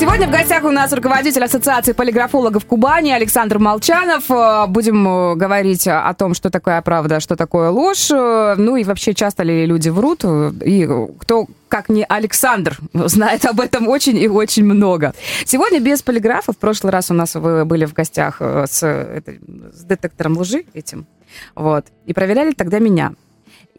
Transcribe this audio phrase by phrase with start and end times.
[0.00, 4.30] Сегодня в гостях у нас руководитель Ассоциации полиграфологов Кубани Александр Молчанов.
[4.30, 8.10] Э, Будем э, говорить о том, что такое правда, что такое ложь.
[8.10, 10.24] Э, Ну и вообще, часто ли люди врут.
[10.64, 10.88] И
[11.18, 15.12] кто, как не Александр, знает об этом очень и очень много.
[15.44, 16.54] Сегодня без полиграфа.
[16.54, 21.04] В прошлый раз у нас вы были в гостях с, с детектором лжи этим.
[21.54, 21.84] Вот.
[22.06, 23.12] И проверяли тогда меня.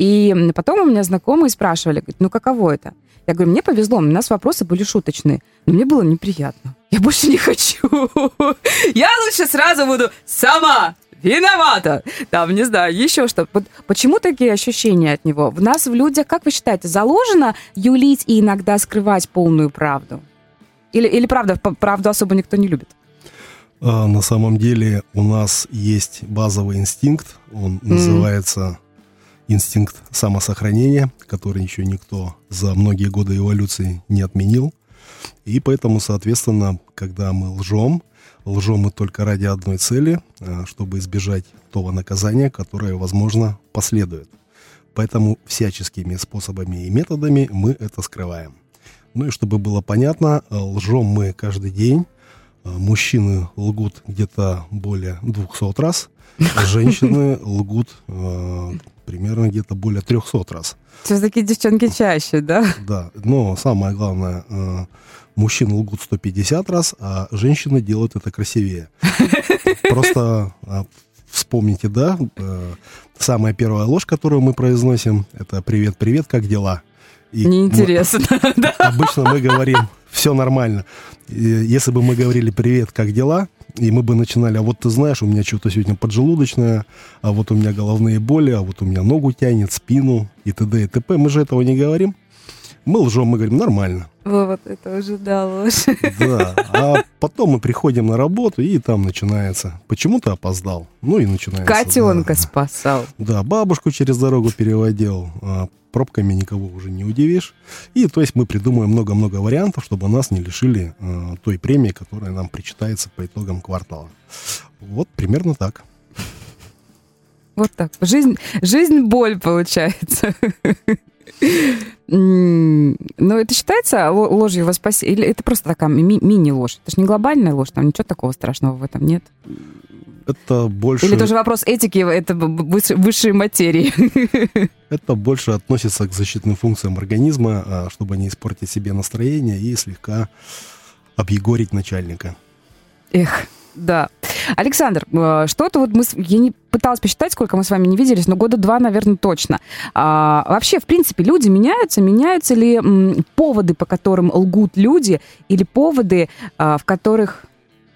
[0.01, 2.93] И потом у меня знакомые спрашивали, говорят, ну каково это?
[3.27, 6.75] Я говорю, мне повезло, у нас вопросы были шуточные, но мне было неприятно.
[6.89, 7.87] Я больше не хочу.
[8.95, 12.03] Я лучше сразу буду сама виновата.
[12.31, 13.47] Там, не знаю, еще что.
[13.53, 15.51] Вот почему такие ощущения от него?
[15.51, 20.19] В нас, в людях, как вы считаете, заложено юлить и иногда скрывать полную правду?
[20.93, 22.89] Или, или правда, правду особо никто не любит?
[23.81, 28.79] А, На самом деле у нас есть базовый инстинкт, он называется
[29.53, 34.73] инстинкт самосохранения, который еще никто за многие годы эволюции не отменил.
[35.45, 38.01] И поэтому, соответственно, когда мы лжем,
[38.45, 44.29] лжем мы только ради одной цели, а, чтобы избежать того наказания, которое, возможно, последует.
[44.93, 48.55] Поэтому всяческими способами и методами мы это скрываем.
[49.13, 52.05] Ну и чтобы было понятно, э, лжем мы каждый день.
[52.63, 56.09] Э, Мужчины лгут где-то более 200 раз,
[56.65, 58.71] женщины лгут э,
[59.11, 60.77] примерно где-то более 300 раз.
[61.03, 62.65] Все-таки девчонки чаще, да?
[62.87, 64.85] Да, но самое главное, э,
[65.35, 68.87] мужчины лгут 150 раз, а женщины делают это красивее.
[69.89, 70.85] Просто а,
[71.29, 72.73] вспомните, да, э,
[73.17, 76.81] самая первая ложь, которую мы произносим, это «Привет, привет, как дела?»
[77.33, 78.21] И мы- Неинтересно.
[78.55, 78.71] да.
[78.79, 80.85] Обычно мы говорим «все нормально».
[81.27, 85.21] Если бы мы говорили «привет, как дела?» И мы бы начинали, а вот ты знаешь,
[85.21, 86.85] у меня что-то сегодня поджелудочное,
[87.21, 90.83] а вот у меня головные боли, а вот у меня ногу тянет, спину и т.д.
[90.83, 91.17] и т.п.
[91.17, 92.15] Мы же этого не говорим.
[92.85, 94.07] Мы лжем, мы говорим нормально.
[94.23, 95.85] Вот это уже да, ложь.
[96.19, 96.55] Да.
[96.73, 99.79] А потом мы приходим на работу, и там начинается.
[99.87, 100.87] Почему ты опоздал?
[101.01, 101.65] Ну и начинается.
[101.65, 102.39] Котенка да.
[102.39, 103.05] спасал.
[103.17, 105.29] Да, бабушку через дорогу переводил.
[105.41, 107.53] а пробками никого уже не удивишь.
[107.93, 112.31] И то есть мы придумаем много-много вариантов, чтобы нас не лишили а, той премии, которая
[112.31, 114.09] нам причитается по итогам квартала.
[114.79, 115.83] Вот примерно так.
[117.55, 117.91] Вот так.
[117.99, 120.33] Жизнь, жизнь боль получается.
[122.07, 125.15] Но это считается ло- ложью во спасение?
[125.15, 126.79] Или это просто такая ми- мини-ложь?
[126.83, 129.23] Это же не глобальная ложь, там ничего такого страшного в этом нет.
[130.27, 133.91] Это больше, Или тоже вопрос этики, это высшей материи.
[134.89, 140.29] это больше относится к защитным функциям организма, а, чтобы не испортить себе настроение и слегка
[141.15, 142.35] объегорить начальника.
[143.11, 144.09] Эх, да.
[144.55, 146.03] Александр, э, что-то вот мы...
[146.15, 149.59] Я не пыталась посчитать, сколько мы с вами не виделись, но года два, наверное, точно.
[149.93, 152.01] А, вообще, в принципе, люди меняются.
[152.01, 157.45] Меняются ли м, поводы, по которым лгут люди, или поводы, а, в которых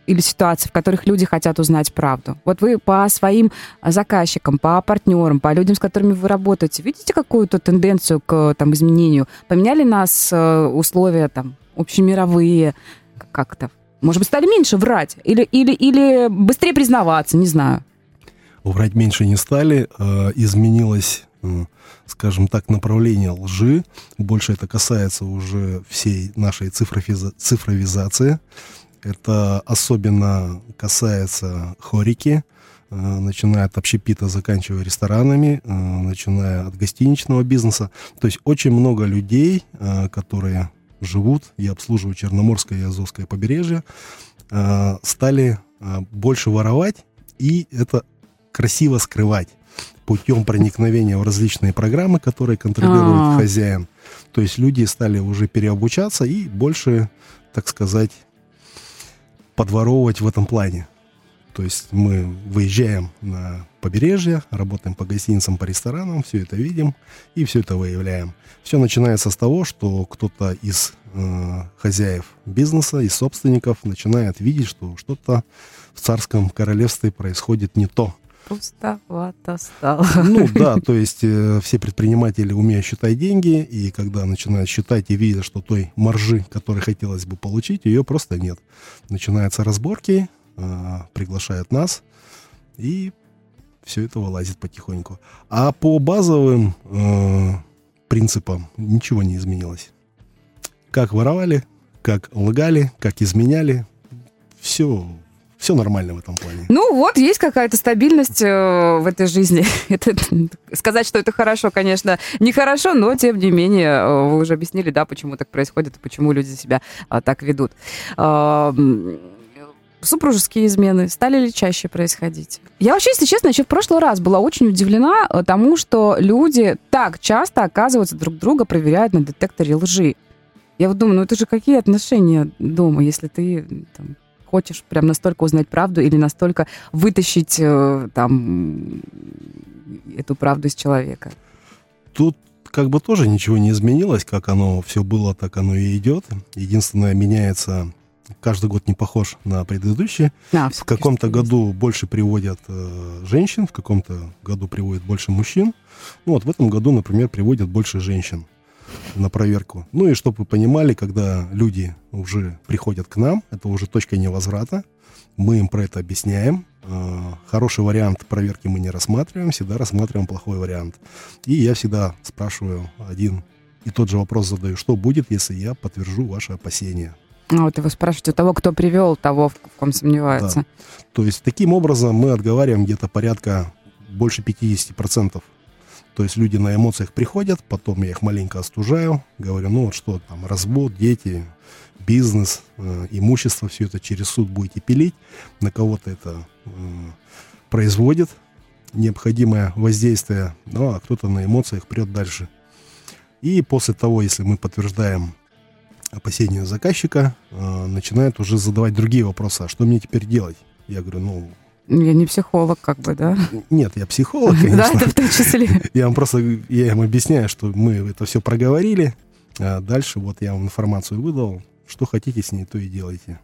[0.08, 2.38] или ситуации, в которых люди хотят узнать правду.
[2.46, 3.52] Вот вы по своим
[3.84, 9.28] заказчикам, по партнерам, по людям, с которыми вы работаете, видите какую-то тенденцию к там, изменению?
[9.48, 12.76] Поменяли нас э, условия там, общемировые
[13.32, 13.72] как-то?
[14.06, 15.18] Может быть, стали меньше врать?
[15.24, 17.84] Или, или, или быстрее признаваться, не знаю.
[18.64, 21.66] Врать меньше не стали, э, изменилось, э,
[22.06, 23.84] скажем так, направление лжи.
[24.20, 28.40] Больше это касается уже всей нашей цифровизации.
[29.02, 32.44] Это особенно касается хорики,
[32.92, 37.90] э, начиная от общепита, заканчивая ресторанами, э, начиная от гостиничного бизнеса.
[38.20, 39.64] То есть очень много людей,
[40.12, 40.70] которые
[41.06, 43.84] живут и обслуживают Черноморское и Азовское побережье,
[44.52, 47.06] э, стали э, больше воровать,
[47.38, 48.04] и это
[48.52, 49.50] красиво скрывать
[50.06, 53.38] путем проникновения в различные программы, которые контролирует А.
[53.38, 53.88] хозяин.
[54.32, 57.10] То есть люди стали уже переобучаться и больше,
[57.54, 58.12] так сказать,
[59.56, 60.88] подворовывать в этом плане.
[61.54, 66.96] То есть мы выезжаем на побережье, работаем по гостиницам, по ресторанам, все это видим
[67.36, 68.34] и все это выявляем.
[68.64, 74.98] Все начинается с того, что кто-то из э, хозяев бизнеса, из собственников начинает видеть, что
[74.98, 75.44] что-то
[75.94, 78.16] в царском королевстве происходит не то.
[78.48, 80.04] Пустовато стало.
[80.24, 85.16] Ну да, то есть э, все предприниматели умеют считать деньги, и когда начинают считать и
[85.16, 88.58] видят, что той маржи, которой хотелось бы получить, ее просто нет.
[89.10, 90.28] Начинаются разборки,
[90.58, 92.02] э, приглашают нас,
[92.78, 93.14] и
[93.86, 95.20] все это вылазит потихоньку.
[95.50, 97.52] А по базовым э,
[98.10, 99.92] принципам ничего не изменилось.
[100.92, 101.64] Как воровали,
[102.02, 103.86] как лгали, как изменяли,
[104.60, 105.08] все
[105.58, 106.66] все нормально в этом плане.
[106.70, 109.66] Ну вот, есть какая-то стабильность э, в этой жизни.
[109.90, 110.14] это,
[110.74, 115.06] сказать, что это хорошо, конечно, нехорошо, но тем не менее, э, вы уже объяснили, да,
[115.06, 117.72] почему так происходит и почему люди себя э, так ведут.
[118.18, 118.72] Э,
[120.08, 122.62] супружеские измены стали ли чаще происходить?
[122.80, 126.76] Я вообще, если честно, еще в прошлый раз была очень удивлена э, тому, что люди
[126.90, 130.16] так часто, оказывается, друг друга проверяют на детекторе лжи.
[130.78, 135.44] Я вот думаю, ну это же какие отношения дома, если ты там, хочешь прям настолько
[135.44, 139.02] узнать правду или настолько вытащить э, там
[140.18, 141.32] эту правду из человека?
[142.14, 142.38] Тут
[142.76, 146.26] как бы тоже ничего не изменилось, как оно все было, так оно и идет.
[146.56, 147.94] Единственное, меняется
[148.40, 150.32] каждый год не похож на предыдущий.
[150.54, 155.74] А, в каком-то году больше приводят э, женщин, в каком-то году приводят больше мужчин.
[156.26, 158.46] Ну вот в этом году, например, приводят больше женщин
[159.16, 159.88] на проверку.
[159.92, 164.84] Ну и чтобы вы понимали, когда люди уже приходят к нам, это уже точка невозврата,
[165.38, 166.66] мы им про это объясняем.
[166.84, 170.96] А, хороший вариант проверки мы не рассматриваем, всегда рассматриваем плохой вариант.
[171.46, 173.44] И я всегда спрашиваю один
[173.86, 177.16] и тот же вопрос задаю, что будет, если я подтвержу ваши опасения.
[177.50, 180.60] А вот вы спрашиваете у того, кто привел того, в ком сомневается.
[180.60, 180.66] Да.
[181.14, 183.72] То есть таким образом мы отговариваем где-то порядка
[184.10, 185.42] больше 50%
[186.16, 190.20] то есть люди на эмоциях приходят, потом я их маленько остужаю, говорю, ну вот что
[190.20, 191.46] там, развод, дети,
[192.00, 195.14] бизнес, э, имущество, все это через суд будете пилить,
[195.60, 196.70] на кого-то это э,
[197.70, 198.30] производит
[198.94, 202.48] необходимое воздействие, ну а кто-то на эмоциях прет дальше.
[203.42, 205.36] И после того, если мы подтверждаем
[206.12, 210.58] опасения заказчика, э, начинает уже задавать другие вопросы, а что мне теперь делать?
[210.88, 211.50] Я говорю, ну,
[211.88, 213.38] я не психолог, как бы, да?
[213.70, 214.78] Нет, я психолог, конечно.
[214.78, 215.70] Да, это в том числе.
[215.94, 219.14] Я вам просто, я им объясняю, что мы это все проговорили,
[219.60, 223.40] а дальше вот я вам информацию выдал, что хотите с ней, то и делайте.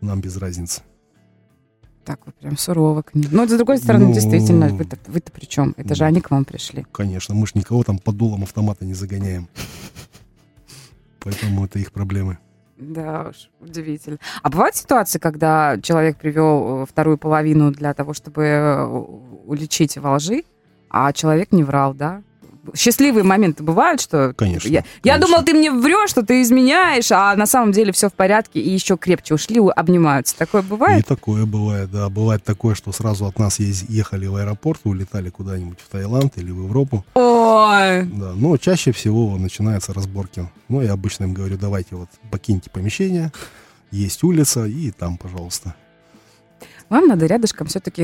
[0.00, 0.82] Нам без разницы.
[2.04, 3.28] Так вот прям сурово к ним.
[3.30, 5.74] Но, с другой стороны, ну, действительно, вы-то, вы-то при чем?
[5.76, 6.86] Это же они к вам пришли.
[6.92, 9.48] Конечно, мы же никого там под дулом автомата не загоняем.
[11.20, 12.38] Поэтому это их проблемы.
[12.76, 14.18] Да уж, удивительно.
[14.42, 18.84] А бывают ситуации, когда человек привел э, вторую половину для того, чтобы э,
[19.44, 20.44] уличить во лжи,
[20.88, 22.22] а человек не врал, да?
[22.76, 24.34] Счастливые моменты бывают, что...
[24.36, 24.68] Конечно.
[24.68, 25.00] Я, конечно.
[25.04, 28.60] я думал, ты мне врешь, что ты изменяешь, а на самом деле все в порядке,
[28.60, 30.36] и еще крепче ушли, обнимаются.
[30.36, 31.00] Такое бывает?
[31.00, 32.08] И такое бывает, да.
[32.08, 36.64] Бывает такое, что сразу от нас ехали в аэропорт, улетали куда-нибудь в Таиланд или в
[36.64, 37.04] Европу.
[37.14, 38.02] Ой!
[38.04, 40.48] Да, но чаще всего начинаются разборки.
[40.68, 43.32] Ну, я обычно им говорю, давайте вот покиньте помещение,
[43.90, 45.74] есть улица, и там, пожалуйста
[46.90, 48.02] вам надо рядышком все-таки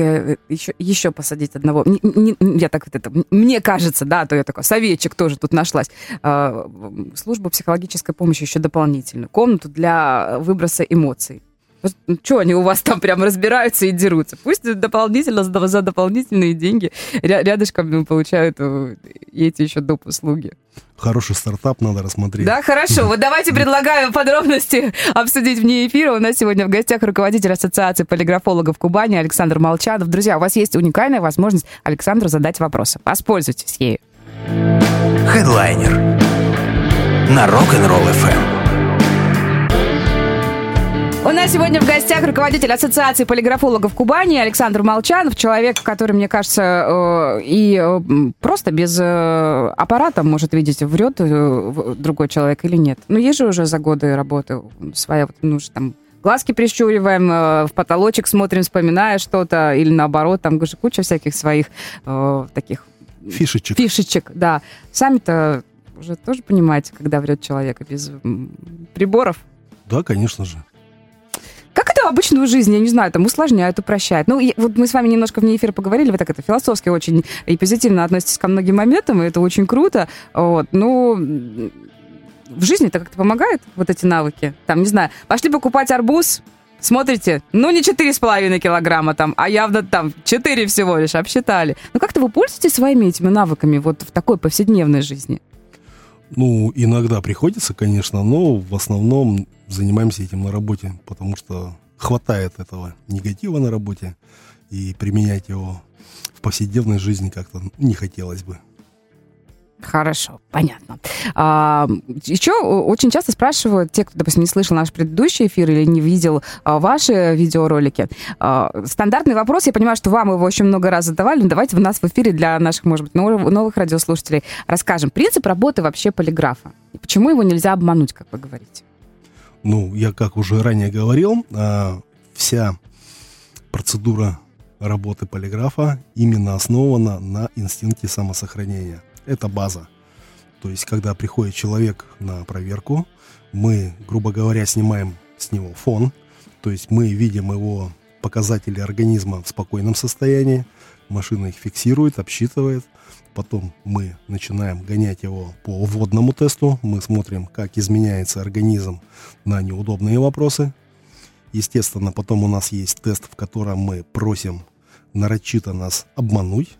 [0.49, 1.83] еще, э, еще посадить одного.
[1.85, 5.53] Не, не, я так вот это, мне кажется, да, то я такой, советчик тоже тут
[5.53, 5.91] нашлась.
[6.23, 6.69] А,
[7.13, 9.27] служба психологической помощи еще дополнительно.
[9.27, 11.43] Комнату для выброса эмоций.
[11.83, 14.37] Ну, что они у вас там прям разбираются и дерутся?
[14.43, 16.91] Пусть дополнительно за дополнительные деньги
[17.21, 18.95] рядышком получают э,
[19.31, 20.05] эти еще доп.
[20.05, 20.53] услуги.
[20.97, 22.45] Хороший стартап надо рассмотреть.
[22.45, 23.05] Да, хорошо.
[23.07, 26.13] Вот давайте предлагаю подробности обсудить вне эфира.
[26.13, 30.07] У нас сегодня в гостях руководитель Ассоциации полиграфологов Кубани Александр Молчанов.
[30.07, 32.99] Друзья, у вас есть уникальная возможность Александру задать вопросы.
[33.05, 33.99] Воспользуйтесь ею.
[35.27, 35.91] Хедлайнер
[37.29, 38.56] на Rock'n'Roll FM.
[41.27, 46.61] У нас сегодня в гостях руководитель Ассоциации полиграфологов Кубани Александр Молчанов, человек, который, мне кажется,
[46.87, 47.99] э, и э,
[48.39, 52.99] просто без э, аппарата может видеть, врет другой человек или нет.
[53.09, 54.61] Ну, есть же уже за годы работы
[54.93, 57.27] своя, ну, там, глазки прищуриваем,
[57.67, 61.65] в потолочек смотрим, вспоминая что-то, или наоборот, там же куча всяких своих
[62.53, 62.85] таких...
[63.29, 63.75] Фишечек.
[63.75, 64.61] Фишечек, да.
[64.93, 65.63] Сами-то
[65.99, 68.11] уже тоже понимаете, когда врет человек без
[68.93, 69.35] приборов.
[69.87, 70.63] Да, конечно же.
[71.77, 74.27] Как это обычную жизнь, я не знаю, там усложняют, упрощают.
[74.27, 77.23] Ну, и, вот мы с вами немножко вне эфира поговорили, вы так это философски очень
[77.45, 80.07] и позитивно относитесь ко многим моментам, и это очень круто.
[80.33, 81.13] Вот, ну,
[82.49, 84.55] в жизни это как-то помогает, вот эти навыки?
[84.65, 86.41] Там, не знаю, пошли покупать арбуз,
[86.79, 91.75] Смотрите, ну не 4,5 килограмма там, а явно там 4 всего лишь обсчитали.
[91.93, 95.41] Ну как-то вы пользуетесь своими этими навыками вот в такой повседневной жизни?
[96.35, 102.95] Ну, иногда приходится, конечно, но в основном занимаемся этим на работе, потому что хватает этого
[103.07, 104.15] негатива на работе,
[104.69, 105.81] и применять его
[106.33, 108.59] в повседневной жизни как-то не хотелось бы.
[109.81, 110.97] Хорошо, понятно.
[111.35, 111.87] А,
[112.25, 116.41] еще очень часто спрашивают те, кто, допустим, не слышал наш предыдущий эфир или не видел
[116.63, 118.07] а, ваши видеоролики.
[118.39, 121.79] А, стандартный вопрос, я понимаю, что вам его очень много раз задавали, но давайте в
[121.79, 125.11] нас в эфире для наших, может быть, новых, новых радиослушателей расскажем.
[125.11, 126.71] Принцип работы вообще полиграфа.
[126.93, 128.83] И почему его нельзя обмануть, как вы говорите?
[129.61, 131.99] Ну, я как уже ранее говорил, а,
[132.33, 132.79] вся
[133.71, 134.39] процедура
[134.79, 139.03] работы полиграфа именно основана на инстинкте самосохранения.
[139.27, 139.87] Это база.
[140.61, 143.07] То есть, когда приходит человек на проверку,
[143.51, 146.11] мы, грубо говоря, снимаем с него фон,
[146.61, 147.91] то есть мы видим его
[148.21, 150.65] показатели организма в спокойном состоянии,
[151.09, 152.83] машина их фиксирует, обсчитывает,
[153.35, 158.99] потом мы начинаем гонять его по вводному тесту, мы смотрим, как изменяется организм
[159.45, 160.73] на неудобные вопросы.
[161.53, 164.63] Естественно, потом у нас есть тест, в котором мы просим
[165.13, 166.77] нарочито нас обмануть.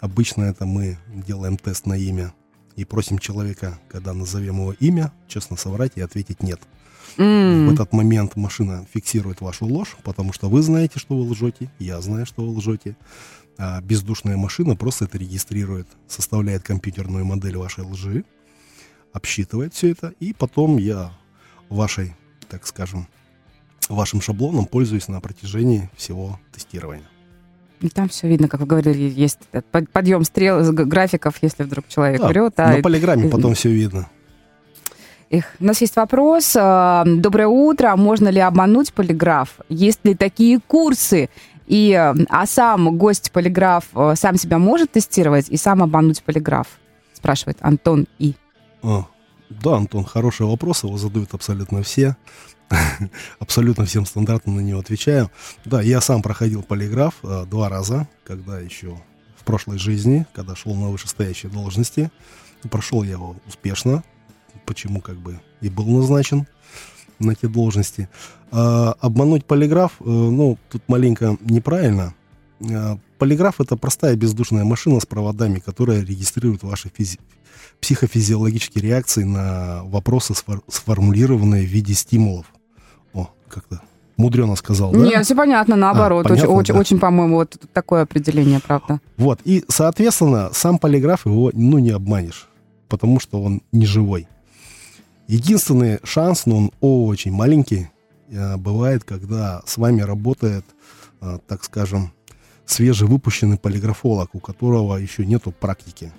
[0.00, 2.32] Обычно это мы делаем тест на имя
[2.76, 6.60] и просим человека, когда назовем его имя, честно соврать и ответить «нет».
[7.16, 7.66] Mm.
[7.68, 12.00] В этот момент машина фиксирует вашу ложь, потому что вы знаете, что вы лжете, я
[12.00, 12.96] знаю, что вы лжете.
[13.56, 18.24] А бездушная машина просто это регистрирует, составляет компьютерную модель вашей лжи,
[19.12, 21.12] обсчитывает все это, и потом я
[21.68, 22.14] вашей,
[22.48, 23.08] так скажем,
[23.88, 27.08] вашим шаблоном пользуюсь на протяжении всего тестирования.
[27.94, 29.38] Там все видно, как вы говорили, есть
[29.92, 32.54] подъем стрел, графиков, если вдруг человек да, врет.
[32.56, 34.08] А на полиграмме потом все видно.
[35.30, 35.44] Их.
[35.60, 36.56] У нас есть вопрос.
[36.58, 37.94] А, Доброе утро.
[37.96, 39.60] Можно ли обмануть полиграф?
[39.68, 41.28] Есть ли такие курсы?
[41.66, 46.66] И, а сам гость полиграф э, сам себя может тестировать и сам обмануть полиграф?
[47.12, 48.36] Спрашивает Антон И.
[48.82, 49.04] А,
[49.50, 50.84] да, Антон, хороший вопрос.
[50.84, 52.16] Его задают абсолютно все.
[53.38, 55.30] абсолютно всем стандартно на него отвечаю.
[55.64, 58.98] Да, я сам проходил полиграф а, два раза, когда еще
[59.36, 62.10] в прошлой жизни, когда шел на вышестоящие должности.
[62.70, 64.02] Прошел я его успешно,
[64.66, 66.46] почему как бы и был назначен
[67.18, 68.08] на те должности.
[68.50, 72.14] А, обмануть полиграф, э, ну, тут маленько неправильно.
[72.60, 77.20] А, полиграф это простая бездушная машина с проводами, которая регистрирует ваши физи-
[77.80, 82.46] психофизиологические реакции на вопросы, сфор- сформулированные в виде стимулов
[83.48, 83.80] как-то
[84.16, 84.98] мудрено сказал, да?
[84.98, 86.26] Нет, все понятно, наоборот.
[86.26, 86.80] А, понятно, очень, да?
[86.80, 89.00] очень, по-моему, вот такое определение, правда.
[89.16, 92.48] Вот, и, соответственно, сам полиграф его, ну, не обманешь,
[92.88, 94.28] потому что он не живой.
[95.28, 97.90] Единственный шанс, но он очень маленький,
[98.30, 100.64] э, бывает, когда с вами работает,
[101.20, 102.12] э, так скажем,
[102.66, 106.12] свежевыпущенный полиграфолог, у которого еще нету практики.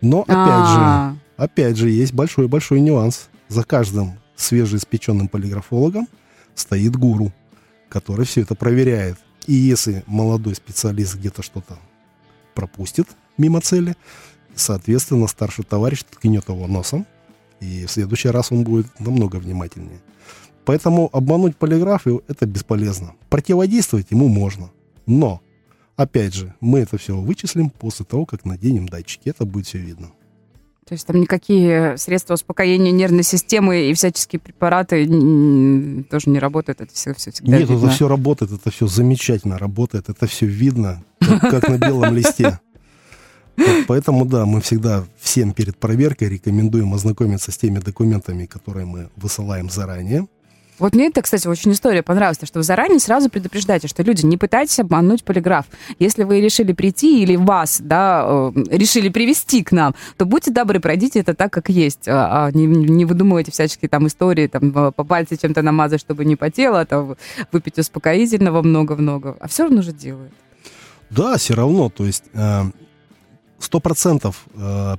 [0.00, 1.10] Но, опять А-а-а.
[1.10, 3.28] же, опять же, есть большой-большой нюанс.
[3.48, 6.06] За каждым свежеиспеченным полиграфологом
[6.58, 7.32] стоит гуру,
[7.88, 9.18] который все это проверяет.
[9.46, 11.78] И если молодой специалист где-то что-то
[12.54, 13.96] пропустит мимо цели,
[14.54, 17.06] соответственно, старший товарищ ткнет его носом,
[17.60, 20.00] и в следующий раз он будет намного внимательнее.
[20.64, 23.14] Поэтому обмануть полиграф это бесполезно.
[23.30, 24.70] Противодействовать ему можно.
[25.06, 25.40] Но,
[25.96, 29.30] опять же, мы это все вычислим после того, как наденем датчики.
[29.30, 30.10] Это будет все видно.
[30.88, 35.04] То есть там никакие средства успокоения нервной системы и всяческие препараты
[36.10, 36.80] тоже не работают?
[36.80, 37.84] Это все, все всегда Нет, видно.
[37.84, 42.58] это все работает, это все замечательно работает, это все видно, как, как на белом листе.
[43.86, 49.68] Поэтому, да, мы всегда всем перед проверкой рекомендуем ознакомиться с теми документами, которые мы высылаем
[49.68, 50.26] заранее.
[50.78, 54.36] Вот мне это, кстати, очень история понравилась, что вы заранее сразу предупреждаете, что люди, не
[54.36, 55.66] пытайтесь обмануть полиграф.
[55.98, 60.78] Если вы решили прийти или вас, да, э, решили привести к нам, то будьте добры,
[60.78, 62.06] пройдите это так, как есть.
[62.06, 66.24] А, а не, не выдумывайте всяческие там истории, там, э, по пальце чем-то намазать, чтобы
[66.24, 67.16] не потело, там,
[67.50, 69.36] выпить успокоительного много-много.
[69.40, 70.32] А все равно же делают.
[71.10, 71.88] Да, все равно.
[71.90, 72.62] То есть э,
[73.58, 74.44] сто процентов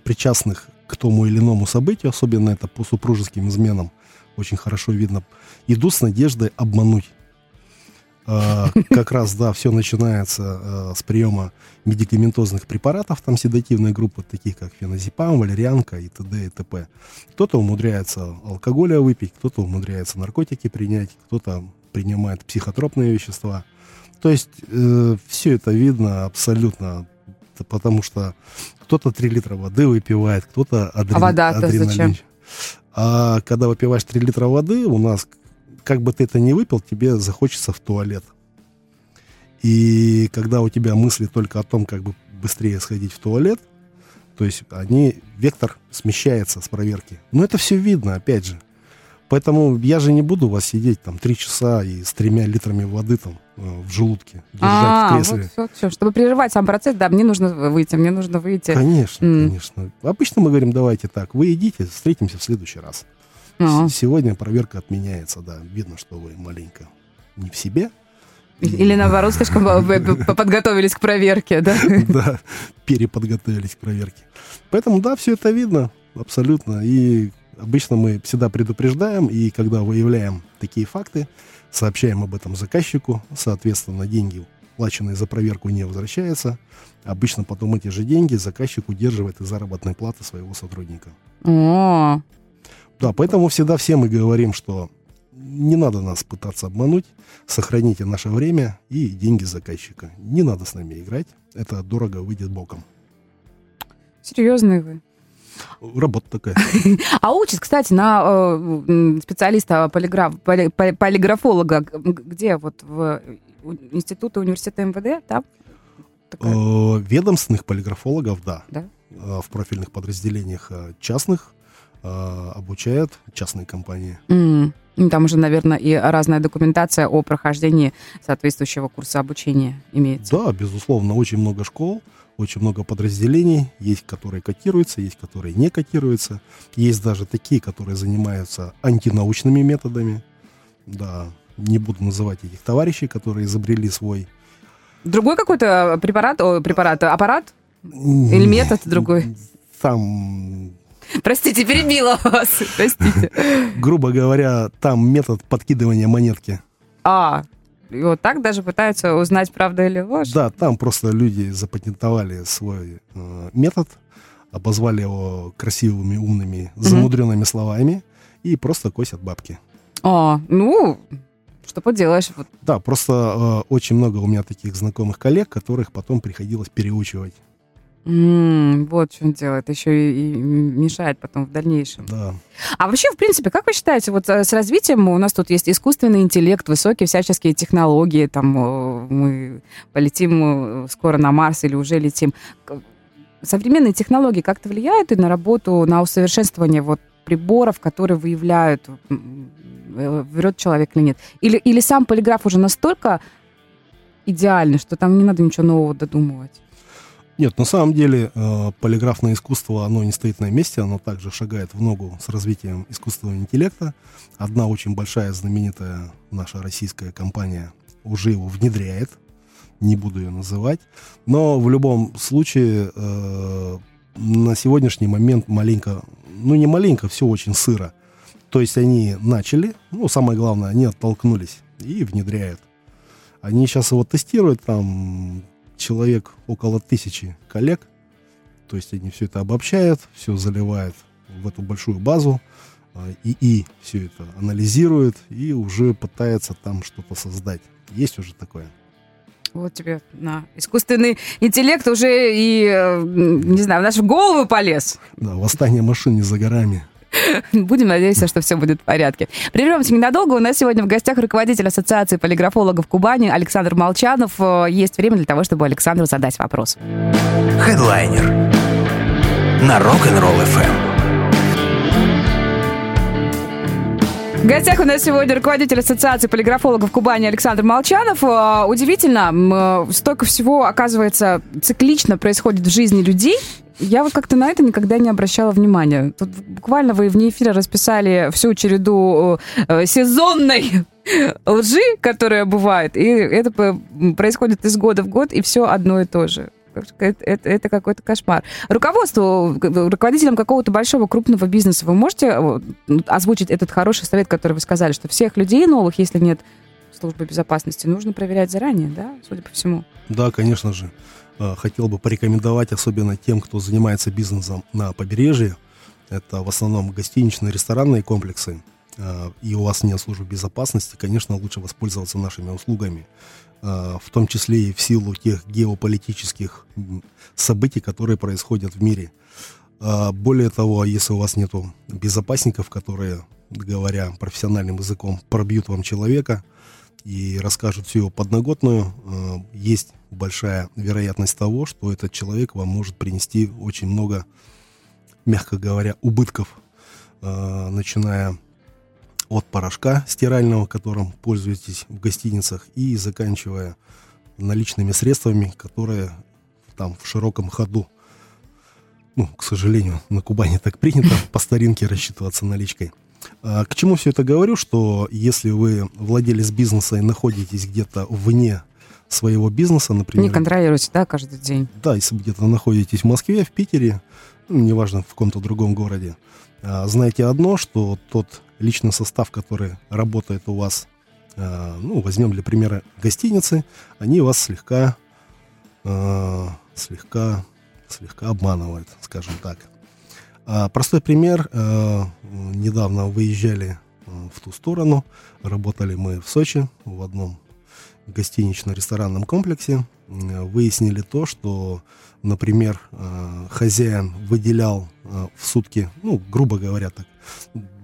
[0.03, 3.91] причастных к тому или иному событию, особенно это по супружеским изменам,
[4.39, 5.23] очень хорошо видно,
[5.67, 7.09] идут с надеждой обмануть.
[8.25, 11.51] А, как раз, да, все начинается а, с приема
[11.85, 16.45] медикаментозных препаратов, там седативные группы, таких как феназепам, валерьянка и т.д.
[16.45, 16.87] и т.п.
[17.31, 23.65] Кто-то умудряется алкоголя выпить, кто-то умудряется наркотики принять, кто-то принимает психотропные вещества.
[24.21, 27.07] То есть э, все это видно абсолютно,
[27.67, 28.35] потому что
[28.81, 31.15] кто-то 3 литра воды выпивает, кто-то адрен...
[31.15, 32.15] а вода зачем?
[32.93, 35.27] А когда выпиваешь 3 литра воды, у нас,
[35.83, 38.23] как бы ты это ни выпил, тебе захочется в туалет.
[39.61, 43.59] И когда у тебя мысли только о том, как бы быстрее сходить в туалет,
[44.37, 47.19] то есть они, вектор смещается с проверки.
[47.31, 48.59] Но это все видно, опять же.
[49.29, 52.83] Поэтому я же не буду у вас сидеть там три часа и с тремя литрами
[52.83, 55.37] воды там э, в желудке держать а, в кресле.
[55.55, 55.89] Вот все, все.
[55.91, 58.73] Чтобы прерывать сам процесс, да, мне нужно выйти, мне нужно выйти.
[58.73, 59.47] Конечно, mm.
[59.47, 59.91] конечно.
[60.01, 63.05] Обычно мы говорим, давайте так, вы идите, встретимся в следующий раз.
[63.59, 63.87] А.
[63.89, 65.59] Сегодня проверка отменяется, да.
[65.61, 66.87] Видно, что вы маленько
[67.35, 67.91] не в себе.
[68.61, 71.77] Или наоборот, слишком подготовились к проверке, да?
[72.07, 72.39] Да,
[72.85, 74.23] переподготовились к проверке.
[74.69, 76.81] Поэтому, да, все это видно абсолютно.
[76.83, 81.27] И Обычно мы всегда предупреждаем, и когда выявляем такие факты,
[81.71, 84.45] сообщаем об этом заказчику, соответственно, деньги,
[84.77, 86.57] плаченные за проверку, не возвращаются.
[87.03, 91.09] Обычно потом эти же деньги заказчик удерживает из заработной платы своего сотрудника.
[91.43, 92.21] О,
[92.99, 94.89] Да, поэтому всегда все мы говорим, что
[95.33, 97.05] не надо нас пытаться обмануть,
[97.45, 100.11] сохраните наше время и деньги заказчика.
[100.17, 102.83] Не надо с нами играть, это дорого выйдет боком.
[104.21, 105.01] серьезные вы.
[105.81, 106.55] Работа такая.
[107.21, 113.21] А учат, кстати, на э, специалиста полиграф, поли- поли- полиграфолога, где вот в
[113.63, 115.43] у- институте университета МВД, да?
[116.41, 118.63] Э, Ведомственных полиграфологов, да.
[118.71, 118.85] Э,
[119.43, 121.53] В профильных подразделениях э, частных
[122.03, 122.07] э,
[122.55, 124.17] обучают частные компании.
[124.27, 127.93] Ну, Там уже, наверное, и разная документация о прохождении
[128.25, 130.37] соответствующего курса обучения имеется.
[130.37, 132.01] Да, безусловно, очень много школ,
[132.39, 133.71] очень много подразделений.
[133.79, 136.41] Есть, которые котируются, есть, которые не котируются.
[136.75, 140.23] Есть даже такие, которые занимаются антинаучными методами.
[140.85, 141.27] Да,
[141.57, 144.27] не буду называть этих товарищей, которые изобрели свой...
[145.03, 147.53] Другой какой-то препарат, о, препарат, аппарат?
[147.83, 149.35] Или метод другой?
[149.81, 150.71] Там,
[151.23, 152.61] Простите, перебила вас.
[152.75, 153.31] Простите.
[153.77, 156.61] грубо говоря, там метод подкидывания монетки.
[157.03, 157.43] А,
[157.89, 160.31] и вот так даже пытаются узнать, правда или ложь?
[160.31, 163.87] Да, там просто люди запатентовали свой э, метод,
[164.51, 168.03] обозвали его красивыми, умными, замудренными словами
[168.43, 169.59] и просто косят бабки.
[170.03, 170.99] А, ну,
[171.67, 172.29] что поделаешь.
[172.35, 172.47] Вот.
[172.61, 177.33] Да, просто э, очень много у меня таких знакомых коллег, которых потом приходилось переучивать.
[178.05, 179.55] М, вот чем дело.
[179.55, 182.05] Это еще и, и мешает потом в дальнейшем.
[182.05, 182.33] Да.
[182.77, 185.69] А вообще, в принципе, как вы считаете, вот э, с развитием у нас тут есть
[185.69, 188.47] искусственный интеллект, высокие всяческие технологии, там
[189.09, 192.33] мы полетим э, скоро на Марс или уже летим.
[193.41, 200.57] Современные технологии как-то влияют и на работу, на усовершенствование вот приборов, которые выявляют, э, врет
[200.57, 201.17] человек или нет?
[201.41, 203.19] Или, или сам полиграф уже настолько
[204.25, 206.61] идеальный, что там не надо ничего нового додумывать?
[207.39, 211.73] Нет, на самом деле э, полиграфное искусство, оно не стоит на месте, оно также шагает
[211.73, 213.93] в ногу с развитием искусственного интеллекта.
[214.37, 217.71] Одна очень большая, знаменитая наша российская компания
[218.03, 219.11] уже его внедряет,
[219.79, 220.81] не буду ее называть.
[221.25, 223.77] Но в любом случае э,
[224.17, 227.93] на сегодняшний момент маленько, ну не маленько, все очень сыро.
[228.49, 232.59] То есть они начали, ну самое главное, они оттолкнулись и внедряют.
[233.41, 235.43] Они сейчас его тестируют, там
[235.79, 237.87] человек около тысячи коллег.
[238.67, 240.95] То есть они все это обобщают, все заливают
[241.41, 242.39] в эту большую базу.
[242.93, 247.61] а, ИИ все это анализирует и уже пытается там что-то создать.
[247.91, 248.67] Есть уже такое.
[249.53, 254.99] Вот тебе на искусственный интеллект уже и, э, не знаю, в нашу голову полез.
[255.17, 256.85] Да, восстание машин не за горами.
[257.53, 259.27] Будем надеяться, что все будет в порядке.
[259.51, 260.33] Прервемся ненадолго.
[260.33, 264.33] У нас сегодня в гостях руководитель Ассоциации полиграфологов Кубани Александр Молчанов.
[264.39, 266.77] Э, Есть время для того, чтобы Александру задать вопрос.
[267.61, 268.23] Хедлайнер
[269.61, 270.88] на Rock'n'Roll FM.
[274.39, 278.23] В гостях у нас сегодня руководитель Ассоциации полиграфологов Кубани Александр Молчанов.
[278.23, 283.35] Э, Удивительно, э, столько всего, оказывается, циклично происходит в жизни людей.
[283.79, 286.13] Я вот как-то на это никогда не обращала внимания.
[286.17, 290.85] Тут буквально вы вне эфира расписали всю череду э, сезонной
[291.45, 293.51] лжи, которая бывает, и это
[294.15, 296.49] происходит из года в год, и все одно и то же.
[296.99, 298.43] Это, это- какой-то кошмар.
[298.67, 302.59] Руководству, руководителям какого-то большого крупного бизнеса, вы можете э,
[303.07, 306.39] озвучить этот хороший совет, который вы сказали, что всех людей новых, если нет
[306.99, 309.85] службы безопасности, нужно проверять заранее, да, судя по всему?
[310.09, 310.89] Да, конечно же.
[311.37, 315.55] Э, Хотел бы порекомендовать, особенно тем, кто занимается бизнесом на побережье.
[316.09, 318.61] Это в основном гостиничные, ресторанные комплексы.
[318.97, 323.07] Э, И у вас нет службы безопасности, конечно, лучше воспользоваться нашими услугами.
[323.61, 326.65] Э, В том числе и в силу тех геополитических
[327.35, 329.11] событий, которые происходят в мире.
[329.79, 331.51] Э, Более того, если у вас нет
[331.87, 336.43] безопасников, которые, говоря профессиональным языком, пробьют вам человека,
[337.05, 342.97] и расскажут всю его подноготную, э, есть большая вероятность того, что этот человек вам может
[342.97, 344.25] принести очень много,
[345.25, 346.59] мягко говоря, убытков,
[347.21, 348.39] начиная
[349.29, 353.75] от порошка стирального, которым пользуетесь в гостиницах, и заканчивая
[354.37, 356.11] наличными средствами, которые
[356.75, 357.87] там в широком ходу.
[359.15, 362.91] Ну, к сожалению, на Кубани так принято по старинке рассчитываться наличкой.
[363.43, 368.63] А, К чему все это говорю, что если вы владелец бизнеса и находитесь где-то вне
[369.09, 371.67] своего бизнеса, например, Не контролируйте, да, каждый день.
[371.83, 374.01] да, если вы где-то находитесь в Москве, в Питере,
[374.47, 376.15] ну, неважно, в каком-то другом городе,
[376.61, 380.87] а, знайте одно, что тот личный состав, который работает у вас
[381.37, 383.63] э, ну, возьмем для примера гостиницы,
[383.99, 384.97] они вас слегка,
[385.85, 387.45] э, слегка,
[387.87, 389.57] слегка обманывают, скажем так.
[390.45, 391.49] А, простой пример.
[391.53, 395.05] Недавно выезжали в ту сторону,
[395.43, 397.39] работали мы в Сочи в одном
[398.07, 399.85] гостинично-ресторанном комплексе.
[400.07, 401.83] Выяснили то, что,
[402.23, 407.05] например, э, хозяин выделял э, в сутки, ну, грубо говоря, так,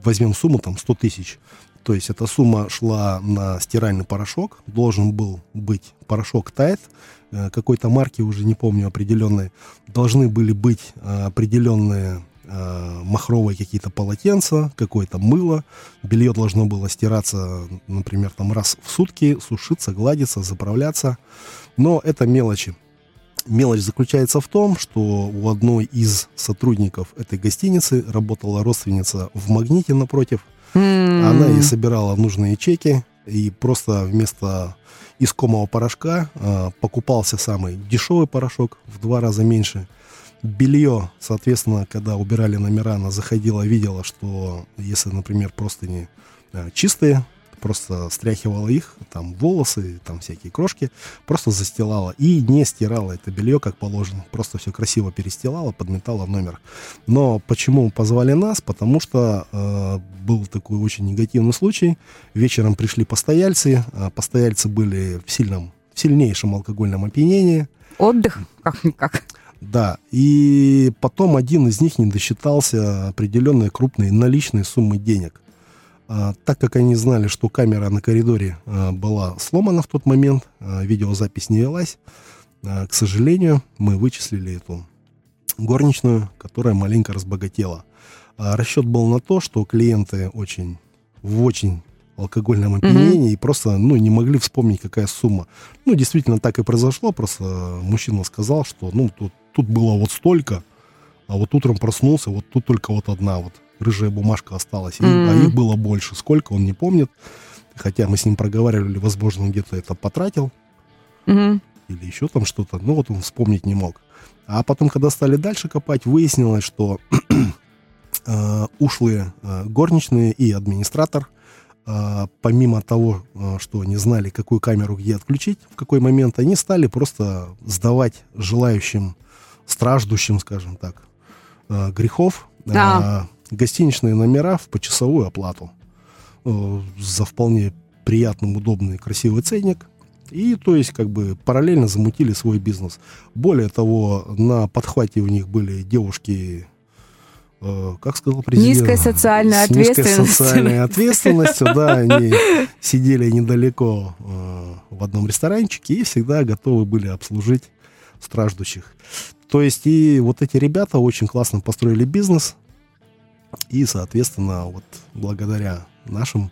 [0.03, 1.39] возьмем сумму там 100 тысяч,
[1.83, 6.79] то есть эта сумма шла на стиральный порошок, должен был быть порошок Тайт,
[7.51, 9.51] какой-то марки, уже не помню определенной,
[9.87, 15.63] должны были быть определенные махровые какие-то полотенца, какое-то мыло,
[16.01, 21.17] белье должно было стираться, например, там раз в сутки, сушиться, гладиться, заправляться.
[21.77, 22.75] Но это мелочи.
[23.47, 29.93] Мелочь заключается в том, что у одной из сотрудников этой гостиницы работала родственница в магните
[29.93, 30.39] напротив.
[30.73, 31.29] Mm.
[31.29, 34.75] Она ей собирала нужные чеки и просто вместо
[35.19, 39.87] искомого порошка э, покупался самый дешевый порошок в два раза меньше.
[40.43, 46.07] Белье, соответственно, когда убирали номера, она заходила, видела, что если, например, просто не
[46.53, 47.25] э, чистые,
[47.59, 50.91] просто стряхивала их, там волосы, там всякие крошки,
[51.25, 54.25] просто застилала и не стирала это белье, как положено.
[54.31, 56.59] Просто все красиво перестилала, подметала номер.
[57.07, 58.61] Но почему позвали нас?
[58.61, 61.97] Потому что э, был такой очень негативный случай.
[62.33, 67.67] Вечером пришли постояльцы, а постояльцы были в сильном, в сильнейшем алкогольном опьянении.
[67.97, 68.39] Отдых?
[68.61, 69.23] Как-никак.
[69.61, 75.41] Да, и потом один из них не досчитался определенной крупной наличной суммы денег.
[76.07, 80.47] А, так как они знали, что камера на коридоре а, была сломана в тот момент,
[80.59, 81.97] а, видеозапись не велась,
[82.61, 84.87] к сожалению, мы вычислили эту
[85.59, 87.85] горничную, которая маленько разбогатела.
[88.37, 90.79] Расчет был на то, что клиенты очень,
[91.21, 91.83] в очень
[92.17, 93.33] алкогольном опьянении mm-hmm.
[93.33, 95.45] и просто ну, не могли вспомнить, какая сумма.
[95.85, 97.11] Ну, действительно, так и произошло.
[97.11, 97.43] Просто
[97.83, 100.63] мужчина сказал, что ну, тут, тут было вот столько,
[101.27, 105.29] а вот утром проснулся, вот тут только вот одна вот рыжая бумажка осталась, mm-hmm.
[105.29, 106.15] а их было больше.
[106.15, 107.09] Сколько, он не помнит.
[107.75, 110.51] Хотя мы с ним проговаривали, возможно, он где-то это потратил.
[111.25, 111.59] Mm-hmm.
[111.89, 112.79] Или еще там что-то.
[112.79, 114.01] Но вот он вспомнить не мог.
[114.47, 116.99] А потом, когда стали дальше копать, выяснилось, что
[118.25, 121.29] э, ушлые э, горничные и администратор,
[121.85, 126.55] э, помимо того, э, что они знали, какую камеру где отключить, в какой момент, они
[126.55, 129.15] стали просто сдавать желающим,
[129.65, 131.03] страждущим, скажем так,
[131.69, 135.71] э, грехов, да гостиничные номера в почасовую оплату
[136.45, 137.73] э, за вполне
[138.05, 139.87] приятным, удобный, красивый ценник.
[140.31, 142.99] И, то есть, как бы параллельно замутили свой бизнес.
[143.35, 146.67] Более того, на подхвате у них были девушки,
[147.61, 148.77] э, как сказал президент?
[148.77, 150.19] Низкая социальная ответственность.
[150.19, 152.33] Низкой социальной ответственностью, да, они
[152.81, 157.63] сидели недалеко э, в одном ресторанчике и всегда готовы были обслужить
[158.19, 158.95] страждущих.
[159.49, 162.55] То есть, и вот эти ребята очень классно построили бизнес,
[163.69, 166.51] и, соответственно, вот благодаря нашим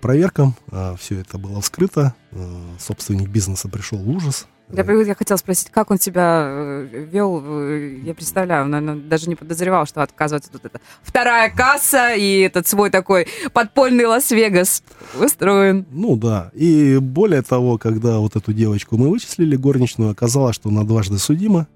[0.00, 2.14] проверкам а, все это было вскрыто.
[2.32, 4.46] А, собственник бизнеса пришел в ужас.
[4.72, 9.28] Я, я хотела спросить, как он себя э, вел, э, я представляю, он, наверное, даже
[9.28, 14.84] не подозревал, что отказывается тут это вторая касса и этот свой такой подпольный Лас-Вегас
[15.20, 15.86] устроен.
[15.90, 20.84] Ну да, и более того, когда вот эту девочку мы вычислили, горничную, оказалось, что она
[20.84, 21.66] дважды судима,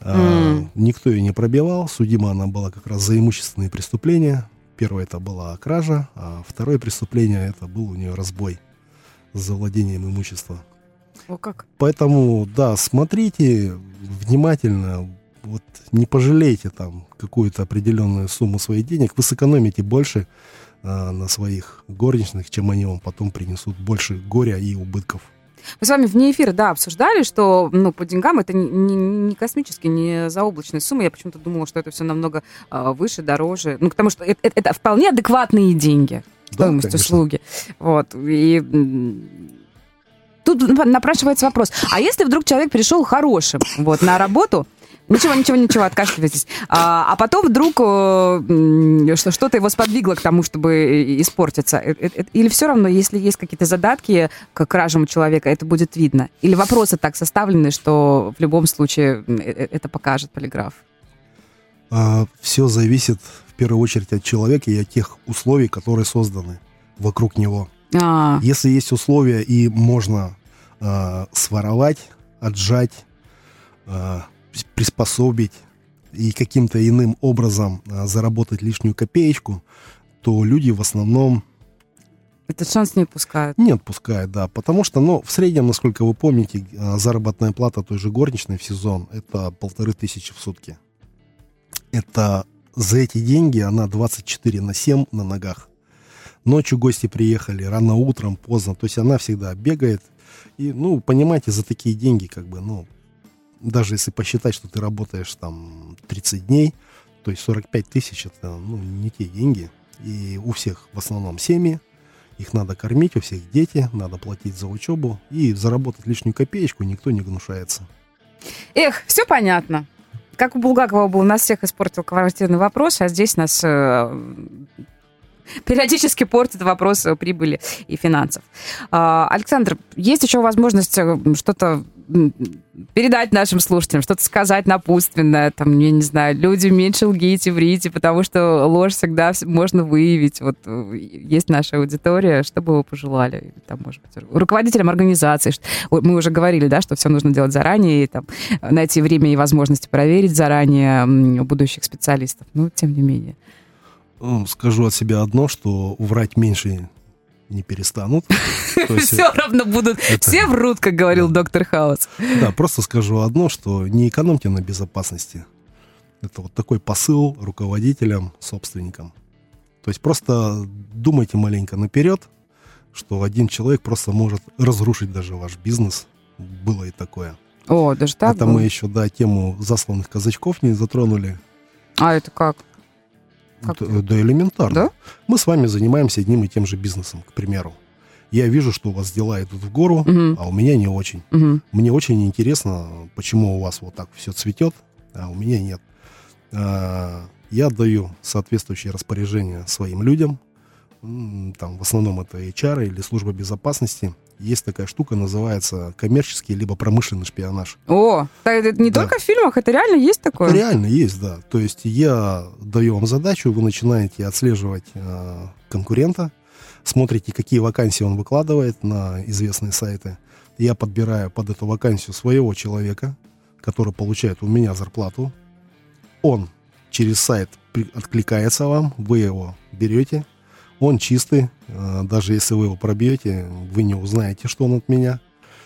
[0.00, 0.68] Mm.
[0.74, 1.88] Никто ее не пробивал.
[1.88, 4.48] Судима она была как раз за имущественные преступления.
[4.76, 8.58] Первое это была кража, а второе преступление это был у нее разбой
[9.32, 10.58] за владением имущества.
[11.28, 11.66] О как?
[11.78, 15.08] Поэтому, да, смотрите внимательно,
[15.42, 20.26] вот не пожалейте там какую-то определенную сумму своих денег, вы сэкономите больше
[20.82, 25.22] а, на своих горничных, чем они вам потом принесут больше горя и убытков.
[25.80, 29.34] Мы с вами вне эфира, да, обсуждали, что ну, по деньгам это не, не, не
[29.34, 31.04] космические, не заоблачные суммы.
[31.04, 33.78] Я почему-то думала, что это все намного э, выше, дороже.
[33.80, 37.40] Ну, потому что это, это, это вполне адекватные деньги, стоимость да, услуги.
[37.78, 38.14] Вот.
[38.14, 38.62] И
[40.44, 44.66] тут напрашивается вопрос, а если вдруг человек пришел хорошим вот, на работу,
[45.08, 46.46] Ничего, ничего, ничего, откашливайтесь.
[46.68, 51.76] А, а потом вдруг э, что-то его сподвигло к тому, чтобы испортиться.
[51.76, 56.30] Э, э, или все равно, если есть какие-то задатки к кражам человека, это будет видно?
[56.40, 60.72] Или вопросы так составлены, что в любом случае это покажет полиграф?
[61.90, 66.58] А, все зависит в первую очередь от человека и от тех условий, которые созданы
[66.98, 67.68] вокруг него.
[67.94, 68.40] А.
[68.42, 70.36] Если есть условия и можно
[70.80, 71.98] а, своровать,
[72.40, 73.04] отжать,
[73.86, 74.26] а,
[74.74, 75.52] приспособить
[76.12, 79.62] и каким-то иным образом а, заработать лишнюю копеечку,
[80.22, 81.42] то люди в основном
[82.46, 83.58] Этот шанс не пускают.
[83.58, 84.48] Не отпускают, да.
[84.48, 88.62] Потому что, ну, в среднем, насколько вы помните, а, заработная плата той же горничной в
[88.62, 90.78] сезон это полторы тысячи в сутки.
[91.90, 92.44] Это
[92.76, 95.68] за эти деньги она 24 на 7 на ногах.
[96.44, 98.74] Ночью гости приехали, рано утром, поздно.
[98.74, 100.02] То есть она всегда бегает.
[100.58, 102.86] И, ну, понимаете, за такие деньги, как бы, ну,
[103.70, 106.74] даже если посчитать, что ты работаешь там 30 дней,
[107.22, 109.70] то есть 45 тысяч это ну, не те деньги.
[110.04, 111.80] И у всех в основном семьи,
[112.38, 115.20] их надо кормить, у всех дети, надо платить за учебу.
[115.30, 117.86] И заработать лишнюю копеечку никто не гнушается.
[118.74, 119.86] Эх, все понятно.
[120.36, 124.44] Как у Булгакова был, нас всех испортил квартирный вопрос, а здесь нас э,
[125.64, 128.42] периодически портит вопрос прибыли и финансов.
[128.90, 131.84] А, Александр, есть еще возможность э, что-то
[132.92, 138.22] передать нашим слушателям, что-то сказать напутственное, там, я не знаю, люди меньше лгите, врите, потому
[138.22, 140.40] что ложь всегда можно выявить.
[140.40, 143.54] Вот э, есть наша аудитория, что бы вы пожелали?
[143.66, 145.52] Там, может быть, руководителям организации.
[145.90, 148.26] Мы уже говорили, да, что все нужно делать заранее, и, там,
[148.62, 151.06] найти время и возможности проверить заранее
[151.44, 152.46] будущих специалистов.
[152.54, 153.36] Но, тем не менее.
[154.20, 156.88] Ну, скажу от себя одно, что врать меньше
[157.48, 158.24] не перестанут.
[158.98, 159.98] Все равно будут.
[160.00, 162.08] Все врут, как говорил доктор Хаус.
[162.40, 165.44] Да, просто скажу одно, что не экономьте на безопасности.
[166.22, 169.12] Это вот такой посыл руководителям, собственникам.
[169.82, 172.22] То есть просто думайте маленько наперед,
[172.92, 176.06] что один человек просто может разрушить даже ваш бизнес.
[176.38, 177.36] Было и такое.
[177.68, 178.36] О, даже так?
[178.36, 181.38] Это мы еще, да, тему засланных казачков не затронули.
[181.98, 182.56] А это как?
[183.64, 183.78] Как?
[183.78, 184.74] Да, да элементарно.
[184.74, 184.90] Да?
[185.28, 187.72] Мы с вами занимаемся одним и тем же бизнесом, к примеру.
[188.30, 190.36] Я вижу, что у вас дела идут в гору, угу.
[190.38, 191.22] а у меня не очень.
[191.30, 191.60] Угу.
[191.72, 194.74] Мне очень интересно, почему у вас вот так все цветет,
[195.12, 195.80] а у меня нет.
[196.52, 200.40] А, я даю соответствующие распоряжения своим людям.
[201.00, 207.24] Там в основном это HR или служба безопасности есть такая штука, называется коммерческий либо промышленный
[207.24, 207.78] шпионаж.
[207.86, 209.02] О, это не да.
[209.02, 210.52] только в фильмах, это реально есть такое?
[210.52, 211.38] Реально есть, да.
[211.50, 216.32] То есть я даю вам задачу, вы начинаете отслеживать э, конкурента,
[216.82, 220.18] смотрите, какие вакансии он выкладывает на известные сайты.
[220.58, 223.16] Я подбираю под эту вакансию своего человека,
[223.60, 225.32] который получает у меня зарплату.
[226.22, 226.48] Он
[226.90, 227.50] через сайт
[227.94, 230.24] откликается вам, вы его берете,
[230.80, 235.20] он чистый, э, даже если вы его пробьете, вы не узнаете, что он от меня.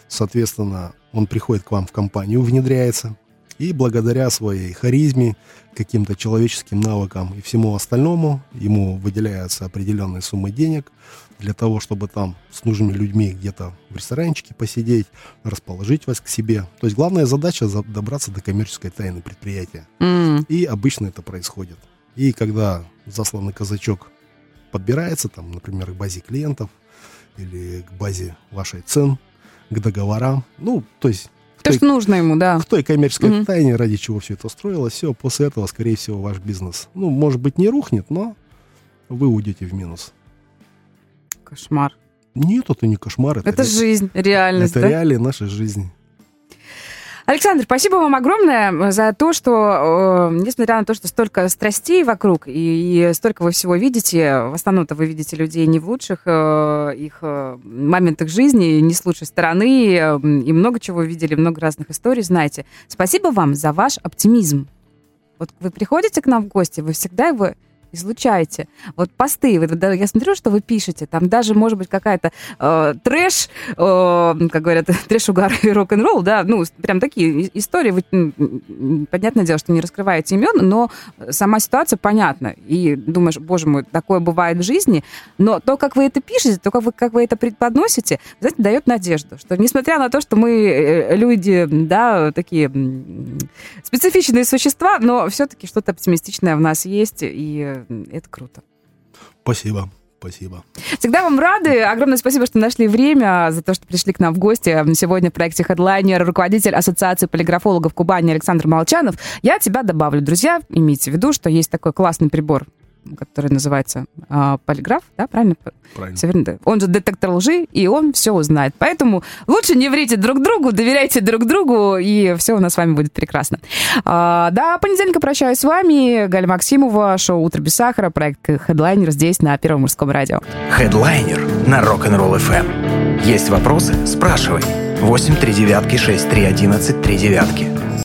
[0.08, 3.16] Соответственно, он приходит к вам в компанию, внедряется,
[3.58, 5.36] и благодаря своей харизме,
[5.74, 10.92] каким-то человеческим навыкам и всему остальному, ему выделяются определенные суммы денег
[11.38, 15.06] для того, чтобы там с нужными людьми где-то в ресторанчике посидеть,
[15.44, 16.66] расположить вас к себе.
[16.80, 19.86] То есть главная задача добраться до коммерческой тайны предприятия.
[20.00, 20.46] Mm.
[20.48, 21.78] И обычно это происходит.
[22.16, 24.10] И когда засланный казачок
[24.70, 26.70] подбирается, там, например, к базе клиентов
[27.36, 29.18] или к базе вашей цен,
[29.70, 30.44] к договорам.
[30.58, 31.30] Ну, то есть...
[31.62, 32.58] То, что нужно ему, да.
[32.60, 33.44] К той коммерческой угу.
[33.44, 34.94] тайне, ради чего все это строилось.
[34.94, 38.36] Все, после этого, скорее всего, ваш бизнес, ну, может быть, не рухнет, но
[39.08, 40.12] вы уйдете в минус.
[41.44, 41.94] Кошмар.
[42.34, 43.38] Нет, это не кошмар.
[43.38, 44.88] Это, это жизнь, реальность, Это да?
[44.88, 45.92] реалии нашей жизни.
[47.28, 52.48] Александр, спасибо вам огромное за то, что, э, несмотря на то, что столько страстей вокруг
[52.48, 56.94] и, и столько вы всего видите, в основном-то вы видите людей не в лучших э,
[56.96, 61.90] их э, моментах жизни, не с лучшей стороны, э, и много чего видели, много разных
[61.90, 62.64] историй знаете.
[62.86, 64.66] Спасибо вам за ваш оптимизм.
[65.38, 67.50] Вот вы приходите к нам в гости, вы всегда его
[67.92, 68.68] излучаете.
[68.96, 73.48] Вот посты, вы, я смотрю, что вы пишете, там даже, может быть, какая-то э, трэш,
[73.70, 79.72] э, как говорят, трэш-угар и рок-н-ролл, да, ну, прям такие истории, вы, понятное дело, что
[79.72, 80.90] не раскрываете имен, но
[81.30, 82.54] сама ситуация понятна.
[82.66, 85.04] И думаешь, боже мой, такое бывает в жизни,
[85.38, 88.86] но то, как вы это пишете, то, как вы, как вы это преподносите, знаете, дает
[88.86, 92.70] надежду, что несмотря на то, что мы э, люди, да, такие
[93.82, 97.77] специфичные существа, но все-таки что-то оптимистичное в нас есть, и
[98.10, 98.62] это круто.
[99.42, 99.90] Спасибо.
[100.20, 100.64] Спасибо.
[100.98, 101.80] Всегда вам рады.
[101.82, 104.70] Огромное спасибо, что нашли время, за то, что пришли к нам в гости.
[104.94, 109.14] Сегодня в проекте Headliner руководитель Ассоциации полиграфологов Кубани Александр Молчанов.
[109.42, 110.20] Я тебя добавлю.
[110.20, 112.66] Друзья, имейте в виду, что есть такой классный прибор
[113.16, 115.54] который называется э, полиграф, да, правильно?
[115.94, 116.16] Правильно.
[116.16, 116.58] Все верно.
[116.64, 118.74] Он же детектор лжи, и он все узнает.
[118.78, 122.92] Поэтому лучше не врите друг другу, доверяйте друг другу, и все у нас с вами
[122.92, 123.58] будет прекрасно.
[124.04, 126.26] А, до понедельника прощаюсь с вами.
[126.26, 130.40] Галя Максимова, шоу «Утро без сахара», проект «Хедлайнер» здесь на Первом мужском радио.
[130.70, 133.24] «Хедлайнер» на Rock'n'Roll FM.
[133.24, 134.06] Есть вопросы?
[134.06, 134.62] Спрашивай.
[135.00, 137.87] 8 3 девятки 6 3 11 3 девятки.